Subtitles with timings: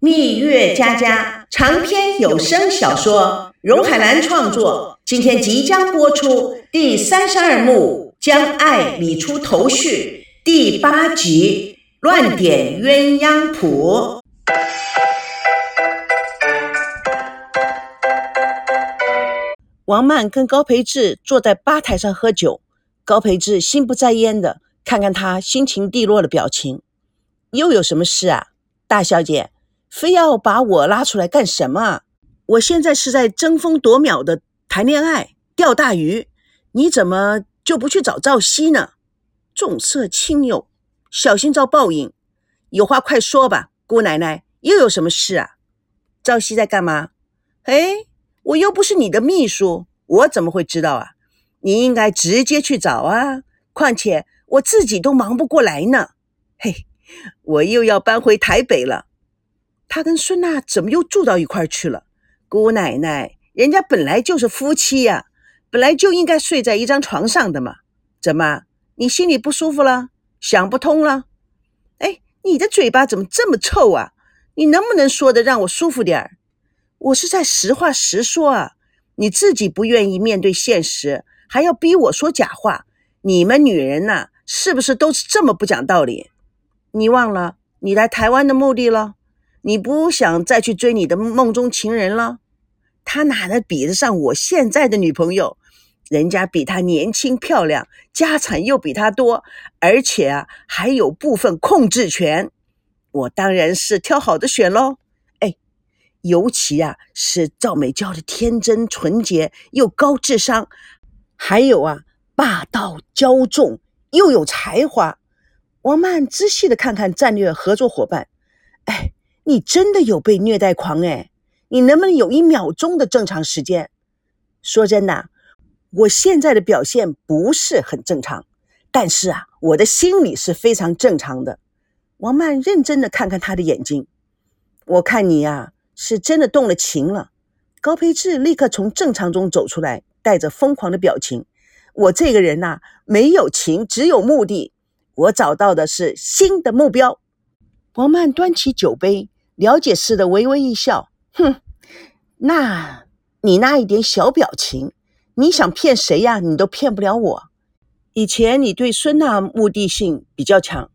[0.00, 14.20] 蜜月佳佳长篇有声小说，荣海兰创作，今天即将播出第三十二幕，将爱理出头绪，第八集乱点鸳鸯谱。
[19.86, 22.60] 王曼跟高培志坐在吧台上喝酒，
[23.04, 26.82] 高培志心不在焉的看看他心情低落的表情，
[27.50, 28.46] 又有什么事啊，
[28.86, 29.50] 大小姐？
[29.90, 32.02] 非要把我拉出来干什么？
[32.46, 36.28] 我现在是在争分夺秒的谈恋爱、钓大鱼，
[36.72, 38.92] 你怎么就不去找赵熙呢？
[39.54, 40.68] 重色轻友，
[41.10, 42.12] 小心遭报应。
[42.70, 45.56] 有话快说吧，姑奶奶，又有什么事啊？
[46.22, 47.10] 赵熙在干嘛？
[47.64, 48.06] 哎，
[48.42, 51.12] 我又不是你的秘书，我怎么会知道啊？
[51.60, 53.42] 你应该直接去找啊！
[53.72, 56.10] 况且我自己都忙不过来呢。
[56.56, 56.86] 嘿，
[57.42, 59.06] 我又要搬回台北了。
[59.88, 62.04] 他跟孙娜怎么又住到一块去了？
[62.48, 65.26] 姑奶奶，人家本来就是夫妻呀，
[65.70, 67.76] 本来就应该睡在一张床上的嘛。
[68.20, 68.62] 怎么，
[68.96, 70.08] 你心里不舒服了？
[70.40, 71.24] 想不通了？
[71.98, 74.12] 哎，你的嘴巴怎么这么臭啊？
[74.54, 76.36] 你能不能说的让我舒服点儿？
[76.98, 78.72] 我是在实话实说啊。
[79.20, 82.86] 你自己不愿意面对现实，还要逼我说假话。
[83.22, 86.30] 你们女人呐，是不是都是这么不讲道理？
[86.92, 89.16] 你忘了你来台湾的目的了？
[89.62, 92.38] 你不想再去追你的梦中情人了？
[93.04, 95.56] 他哪能比得上我现在的女朋友？
[96.10, 99.44] 人家比他年轻漂亮，家产又比他多，
[99.80, 102.50] 而且啊还有部分控制权。
[103.10, 104.96] 我当然是挑好的选喽。
[105.40, 105.54] 哎，
[106.22, 110.68] 尤其啊是赵美娇的天真纯洁又高智商，
[111.36, 112.00] 还有啊
[112.34, 115.18] 霸道骄纵又有才华。
[115.82, 118.28] 王曼仔细的看看战略合作伙伴，
[118.84, 119.12] 哎。
[119.48, 121.30] 你真的有被虐待狂哎！
[121.68, 123.88] 你能不能有一秒钟的正常时间？
[124.60, 125.30] 说真的，
[125.88, 128.44] 我现在的表现不是很正常，
[128.90, 131.58] 但是啊，我的心理是非常正常的。
[132.18, 134.06] 王曼认真的看看他的眼睛，
[134.84, 137.30] 我看你呀，是真的动了情了。
[137.80, 141.46] 高培志立刻从正常中走出来，带着疯狂的表情。
[141.94, 144.74] 我这个人呐，没有情，只有目的。
[145.14, 147.18] 我找到的是新的目标。
[147.94, 149.30] 王曼端起酒杯。
[149.58, 151.60] 了解似的微微一笑，哼，
[152.36, 153.06] 那
[153.40, 154.92] 你那一点小表情，
[155.34, 156.38] 你想骗谁呀？
[156.38, 157.42] 你都骗不了我。
[158.12, 160.92] 以前你对孙娜目的性比较强，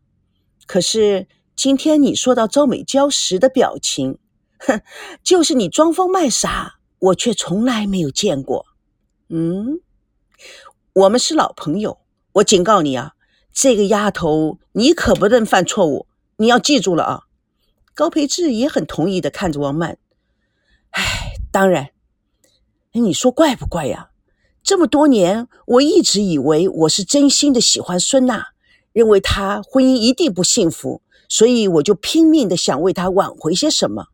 [0.66, 4.16] 可是今天你说到周美娇时的表情，
[4.58, 4.80] 哼，
[5.22, 8.64] 就是你装疯卖傻，我却从来没有见过。
[9.28, 9.80] 嗯，
[10.94, 11.98] 我们是老朋友，
[12.32, 13.12] 我警告你啊，
[13.52, 16.06] 这个丫头，你可不能犯错误，
[16.38, 17.23] 你要记住了啊。
[17.94, 19.98] 高培志也很同意的看着王曼，
[20.90, 21.02] 唉，
[21.52, 21.90] 当然，
[22.92, 24.10] 你说怪不怪呀？
[24.64, 28.48] 这么多年，我一直以为我是真心的喜欢孙娜，
[28.92, 34.06] 认为她婚姻一定不幸福，所以我就拼命的想为她挽回些什么。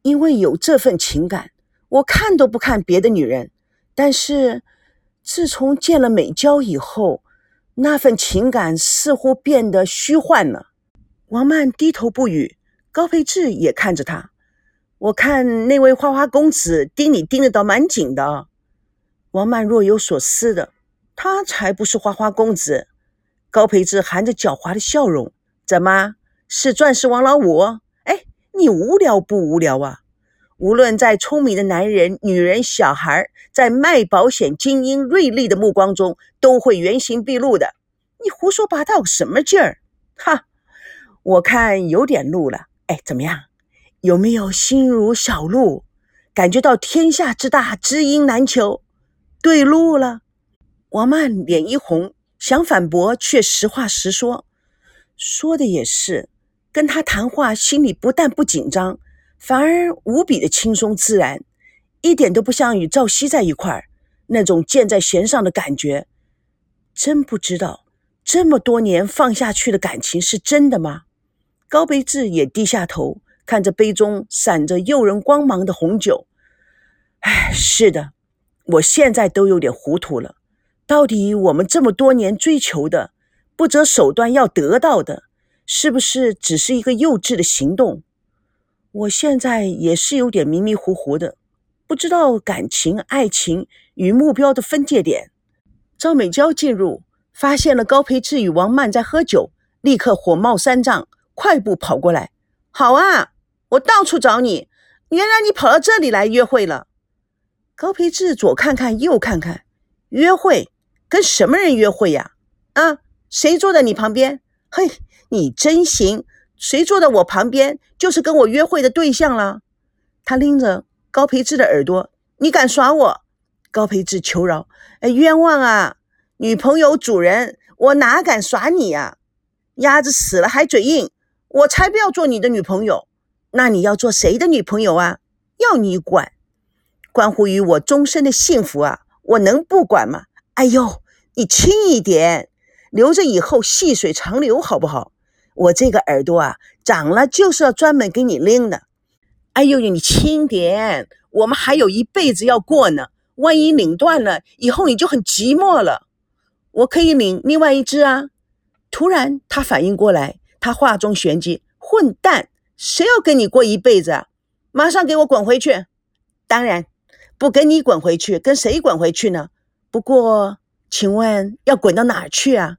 [0.00, 1.50] 因为有这份情感，
[1.90, 3.50] 我看都不看别的女人。
[3.94, 4.62] 但是
[5.22, 7.22] 自从见了美娇以后，
[7.74, 10.68] 那份情感似乎变得虚幻了。
[11.28, 12.56] 王曼低头不语。
[12.92, 14.30] 高培志也看着他，
[14.98, 18.48] 我看那位花花公子盯你盯得倒蛮紧的。
[19.30, 20.72] 王曼若有所思的，
[21.14, 22.88] 他才不是花花公子。
[23.48, 25.32] 高培志含着狡猾的笑容，
[25.64, 26.14] 怎么
[26.48, 27.60] 是钻石王老五？
[28.02, 28.24] 哎，
[28.58, 30.00] 你无聊不无聊啊？
[30.56, 37.74] 无论在聪明的男人、女人、小孩，在卖保险精英锐利的目光中，都会原形毕露的。
[38.22, 39.78] 你胡说八道什么劲儿？
[40.16, 40.46] 哈，
[41.22, 42.66] 我看有点路了。
[42.90, 43.44] 哎，怎么样？
[44.00, 45.84] 有没有心如小鹿，
[46.34, 48.82] 感觉到天下之大，知音难求？
[49.40, 50.22] 对路了。
[50.88, 54.44] 王曼脸一红，想反驳，却实话实说。
[55.16, 56.28] 说的也是，
[56.72, 58.98] 跟他谈话，心里不但不紧张，
[59.38, 61.44] 反而无比的轻松自然，
[62.00, 63.84] 一点都不像与赵熙在一块儿
[64.26, 66.08] 那种箭在弦上的感觉。
[66.92, 67.84] 真不知道，
[68.24, 71.02] 这么多年放下去的感情是真的吗？
[71.70, 76.26] 高培志也低下头，看着杯中闪着诱人光芒的红酒。
[77.20, 78.10] 唉，是的，
[78.64, 80.34] 我现在都有点糊涂了。
[80.84, 83.12] 到底我们这么多年追求的、
[83.54, 85.22] 不择手段要得到的，
[85.64, 88.02] 是不是只是一个幼稚的行动？
[88.90, 91.36] 我现在也是有点迷迷糊糊的，
[91.86, 95.30] 不知道感情、爱情与目标的分界点。
[95.96, 101.06] 赵美娇进入，发现了高培志与王曼在喝酒，立刻火冒三丈。
[101.40, 102.32] 快步跑过来，
[102.70, 103.32] 好啊！
[103.70, 104.68] 我到处找你，
[105.08, 106.86] 原来你跑到这里来约会了。
[107.74, 109.62] 高培志左看看右看看，
[110.10, 110.70] 约会
[111.08, 112.32] 跟什么人约会呀？
[112.74, 112.98] 啊，
[113.30, 114.42] 谁坐在你旁边？
[114.70, 115.00] 嘿，
[115.30, 116.26] 你真行，
[116.56, 119.60] 谁坐在我旁边就是跟我约会的对象了。
[120.26, 123.20] 他拎着高培志的耳朵，你敢耍我？
[123.70, 124.68] 高培志求饶，
[125.00, 125.96] 哎，冤枉啊！
[126.36, 129.16] 女朋友主人，我哪敢耍你呀？
[129.76, 131.10] 鸭子死了还嘴硬，
[131.52, 133.08] 我才不要做你的女朋友。
[133.52, 135.18] 那你要做谁的女朋友啊？
[135.58, 136.32] 要你管？
[137.12, 139.00] 关乎于我终身的幸福啊！
[139.22, 140.24] 我能不管吗？
[140.54, 141.02] 哎呦，
[141.34, 142.48] 你轻一点，
[142.90, 145.12] 留着以后细水长流好不好？
[145.54, 148.82] 我这个耳朵啊，长了就是要专门给你拎的。
[149.54, 153.08] 哎呦呦，你轻点，我们还有一辈子要过呢。
[153.34, 156.06] 万一拧断了，以后你就很寂寞了。
[156.70, 158.24] 我可以拧另外一只啊！
[158.90, 164.26] 突然，他反应过来，他话中玄机：“混蛋，谁要跟你过一辈子啊？
[164.70, 165.86] 马上给我滚回去！
[166.46, 166.84] 当然
[167.38, 169.48] 不跟你滚回去，跟谁滚回去呢？
[169.90, 170.58] 不过，
[170.90, 172.76] 请问要滚到哪儿去啊？”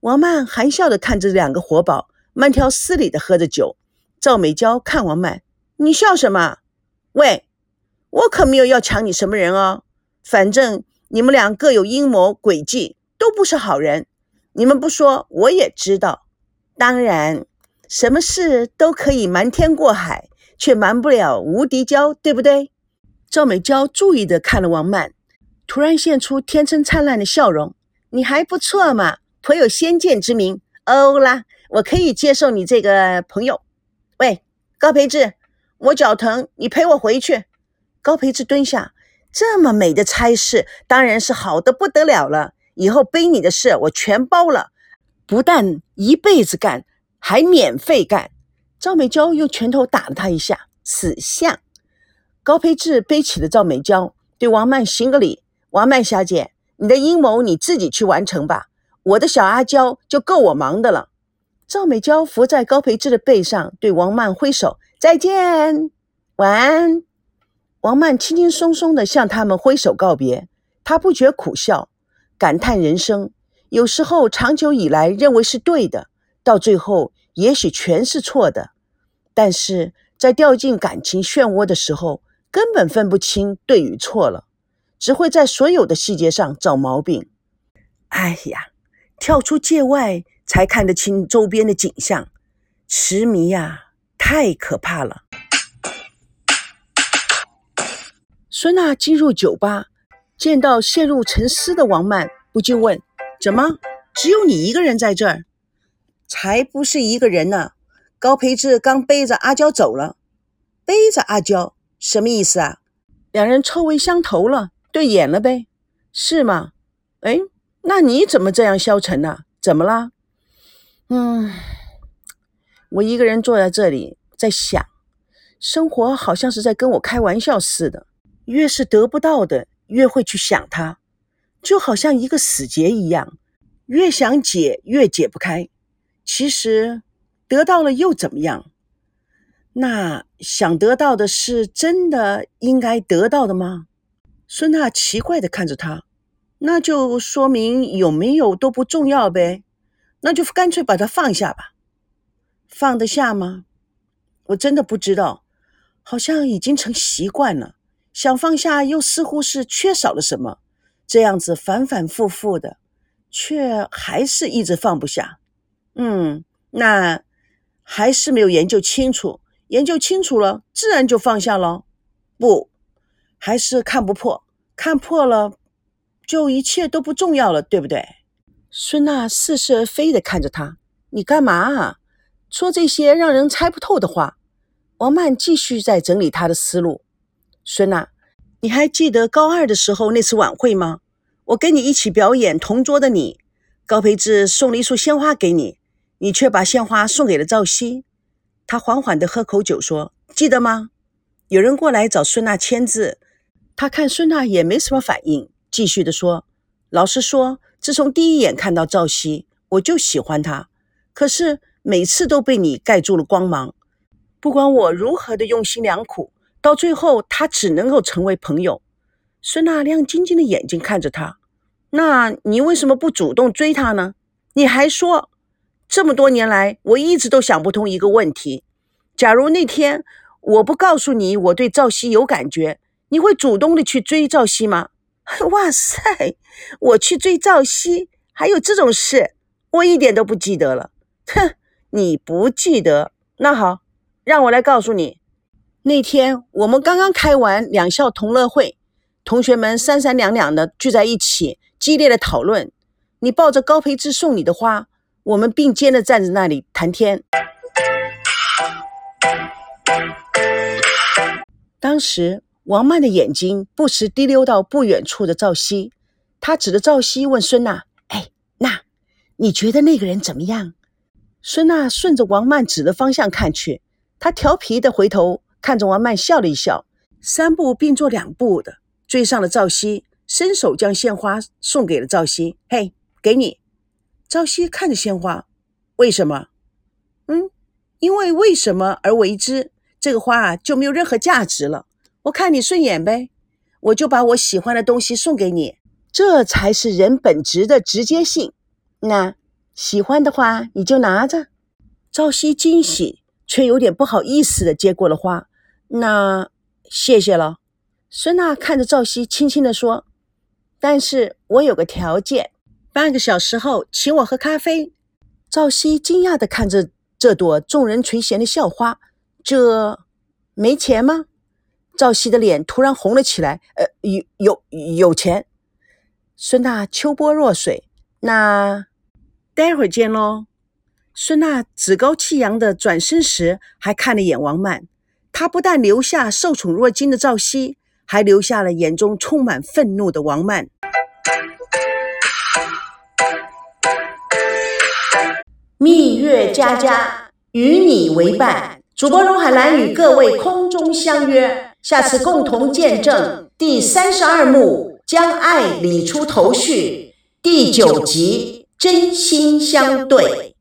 [0.00, 3.76] 王曼含笑的看着两个活宝，慢条斯理的喝着酒。
[4.20, 5.42] 赵美娇看王曼
[5.76, 6.58] ：“你笑什么？
[7.12, 7.46] 喂，
[8.10, 9.84] 我可没有要抢你什么人哦。”
[10.24, 14.06] 反正你们俩各有阴谋诡计，都不是好人。
[14.54, 16.23] 你们不说，我也知道。
[16.76, 17.44] 当然，
[17.88, 20.28] 什么事都可以瞒天过海，
[20.58, 22.72] 却瞒不了无敌娇，对不对？
[23.30, 25.12] 赵美娇注意地看了王曼，
[25.66, 27.74] 突然现出天真灿烂的笑容。
[28.10, 30.60] 你还不错嘛，颇有先见之明。
[30.84, 33.60] 欧啦，我可以接受你这个朋友。
[34.18, 34.42] 喂，
[34.78, 35.34] 高培志，
[35.78, 37.44] 我脚疼，你陪我回去。
[38.02, 38.92] 高培志蹲下。
[39.32, 42.52] 这么美的差事，当然是好的不得了了。
[42.74, 44.68] 以后背你的事我全包了，
[45.26, 46.84] 不但一辈子干，
[47.18, 48.30] 还免费干。
[48.78, 51.58] 赵美娇用拳头打了他一下，死相。
[52.42, 58.68] 高培志背起了赵美娇，对王曼行个礼：“王曼小姐，你的阴谋你自己去完成吧，
[59.02, 61.08] 我的小阿娇就够我忙的了。”
[61.66, 65.90] 赵美娇伏在高培志的背上，对王曼挥手：“再见，
[66.36, 67.02] 晚安。”
[67.80, 70.46] 王曼轻轻松松地向他们挥手告别，
[70.84, 71.88] 她不觉苦笑，
[72.36, 73.30] 感叹人生
[73.74, 76.06] 有时候长久以来认为是对的，
[76.44, 78.70] 到最后也许全是错的。
[79.34, 82.22] 但是在掉进感情漩涡的时候，
[82.52, 84.44] 根本分不清对与错了，
[85.00, 87.28] 只会在所有的细节上找毛病。
[88.10, 88.68] 哎呀，
[89.18, 92.28] 跳出界外才看得清周边的景象，
[92.86, 93.86] 痴迷呀，
[94.16, 95.22] 太可怕了。
[98.48, 99.86] 孙娜进入酒吧，
[100.38, 103.02] 见到陷入沉思的王曼，不禁问
[103.44, 103.76] ：“怎么
[104.14, 105.44] 只有你一个人在这儿
[106.26, 107.72] ？”“才不是一个人呢！”
[108.18, 110.16] 高培志刚背着阿娇走了。
[110.86, 112.78] 背着阿娇什么意思啊？
[113.32, 115.66] 两人臭味相投了，对眼了呗？
[116.10, 116.72] 是吗？
[117.20, 117.38] 哎，
[117.82, 119.40] 那你怎么这样消沉呢？
[119.60, 120.12] 怎么了？
[121.10, 121.52] 嗯，
[122.92, 124.82] 我一个人坐在这里，在想，
[125.60, 128.06] 生活好像是在跟我开玩笑似的。
[128.46, 130.98] 越是得不到的，越会去想它，
[131.64, 133.38] 就好像一个死结一样，
[133.86, 135.68] 越想解越解不开。
[136.24, 137.02] 其实
[137.48, 138.70] 得到了又怎么样？
[139.72, 143.86] 那想得到的是真的应该得到的吗？
[144.46, 146.04] 孙娜奇怪的看着他，
[146.58, 149.64] 那就说明有没有都不重要呗。
[150.20, 151.72] 那就干脆把它放下吧。
[152.68, 153.64] 放得下吗？
[154.48, 155.44] 我真的不知道，
[156.02, 157.74] 好像已经成习惯了。
[158.12, 160.58] 想放下，又似乎是缺少了什么，
[161.14, 162.76] 这样子反反复复的，
[163.30, 165.38] 却还是一直放不下。
[165.94, 167.22] 嗯，那
[167.84, 171.84] 还是没有研究清楚，研究清楚了，自然就放下了。
[172.36, 172.68] 不，
[173.38, 174.42] 还是看不破，
[174.74, 175.52] 看破了，
[176.26, 178.04] 就一切都不重要了，对不对？
[178.68, 180.78] 孙娜似是而非的看着他，
[181.10, 181.98] 你干嘛啊？
[182.50, 184.36] 说这些让人猜不透的话。
[184.96, 187.04] 王曼继续在整理他的思路。
[187.64, 188.08] 孙娜，
[188.62, 190.98] 你还记得高二的时候那次晚会吗？
[191.46, 193.38] 我跟你一起表演《同桌的你》，
[193.84, 195.78] 高培志送了一束鲜花给你，
[196.18, 198.04] 你却把鲜花送给了赵熙。
[198.66, 200.88] 他缓缓地喝口酒说：“记得吗？”
[201.48, 203.18] 有人过来找孙娜签字，
[203.76, 206.46] 他看孙娜也没什么反应，继续地说
[206.88, 210.70] ：“老实说，自从第一眼看到赵熙，我就喜欢他，
[211.12, 213.74] 可是每次都被你盖住了光芒。
[214.40, 216.32] 不管我如何的用心良苦。”
[216.62, 218.80] 到最后，他只能够成为朋友。
[219.46, 221.36] 孙娜亮晶晶的眼睛看着他，
[221.90, 224.14] 那你为什么不主动追他呢？
[224.54, 225.28] 你还说，
[225.86, 228.64] 这么多年来，我一直都想不通一个问题：
[229.14, 230.02] 假如那天
[230.40, 234.88] 我不告诉你我对赵熙有感觉，你会主动的去追赵熙吗？
[235.52, 236.00] 哇塞，
[236.80, 239.34] 我去追赵熙，还有这种事，
[239.72, 240.90] 我一点都不记得了。
[241.26, 241.54] 哼，
[241.90, 243.12] 你不记得？
[243.36, 243.80] 那好，
[244.24, 245.20] 让我来告诉你，
[245.82, 248.78] 那天我们刚刚开完两校同乐会，
[249.24, 252.70] 同学们三三两两的聚在一起，激烈的讨论。
[253.20, 254.86] 你抱着高培志送你的花，
[255.22, 257.24] 我们并肩的站在那里谈天。
[261.80, 265.90] 当时，王曼的眼睛不时滴溜到不远处的赵熙，
[266.38, 268.28] 他指着赵熙问孙娜：“哎，
[268.58, 268.82] 娜，
[269.36, 270.74] 你觉得那个人怎么样？”
[271.40, 273.80] 孙娜顺着王曼指的方向看去，
[274.18, 276.84] 她调皮的回头看着王曼，笑了一笑，
[277.22, 278.76] 三步并作两步的
[279.14, 282.56] 追上了赵熙，伸手将鲜花送给了赵熙。
[282.68, 282.92] 嘿，
[283.22, 283.60] 给你。
[284.26, 285.46] 赵熙看着鲜花，
[285.94, 286.48] 为什么？
[287.26, 287.48] 嗯，
[288.00, 289.70] 因为为什么而为之？
[290.00, 291.86] 这个花啊就没有任何价值了。
[292.22, 293.30] 我看你顺眼呗，
[293.78, 295.76] 我就把我喜欢的东西送给你，
[296.10, 298.52] 这才是人本质的直接性。
[298.98, 299.36] 那
[299.76, 301.46] 喜欢的话你就拿着。
[302.10, 305.46] 赵熙惊喜却有点不好意思的接过了花。
[305.86, 306.50] 那
[306.90, 307.58] 谢谢了。
[308.16, 310.06] 孙娜看着赵熙，轻轻的说
[310.78, 312.52] ：“但是我有个条件，
[312.92, 314.92] 半个小时后请我喝咖啡。”
[315.50, 319.00] 赵熙惊讶的看着这朵众人垂涎的校花。
[319.42, 319.98] 这
[320.54, 321.24] 没钱吗？
[321.98, 323.60] 赵熙的脸突然红了起来。
[323.74, 324.62] 呃，有有
[324.96, 325.46] 有钱。
[326.36, 327.82] 孙娜秋波若水，
[328.20, 328.86] 那
[329.56, 330.46] 待会儿见喽。
[331.12, 334.86] 孙娜趾高气扬的转身时，还看了眼王曼。
[335.32, 340.66] 她不但留下受宠若惊的赵熙，还留下了眼中充满愤怒的王曼。
[345.78, 348.80] 蜜月佳佳，与你为伴。
[348.96, 360.53] 主播荣海兰与各位空中相约，下次共同见证第三十二幕将爱理出头绪，第九集真心相对。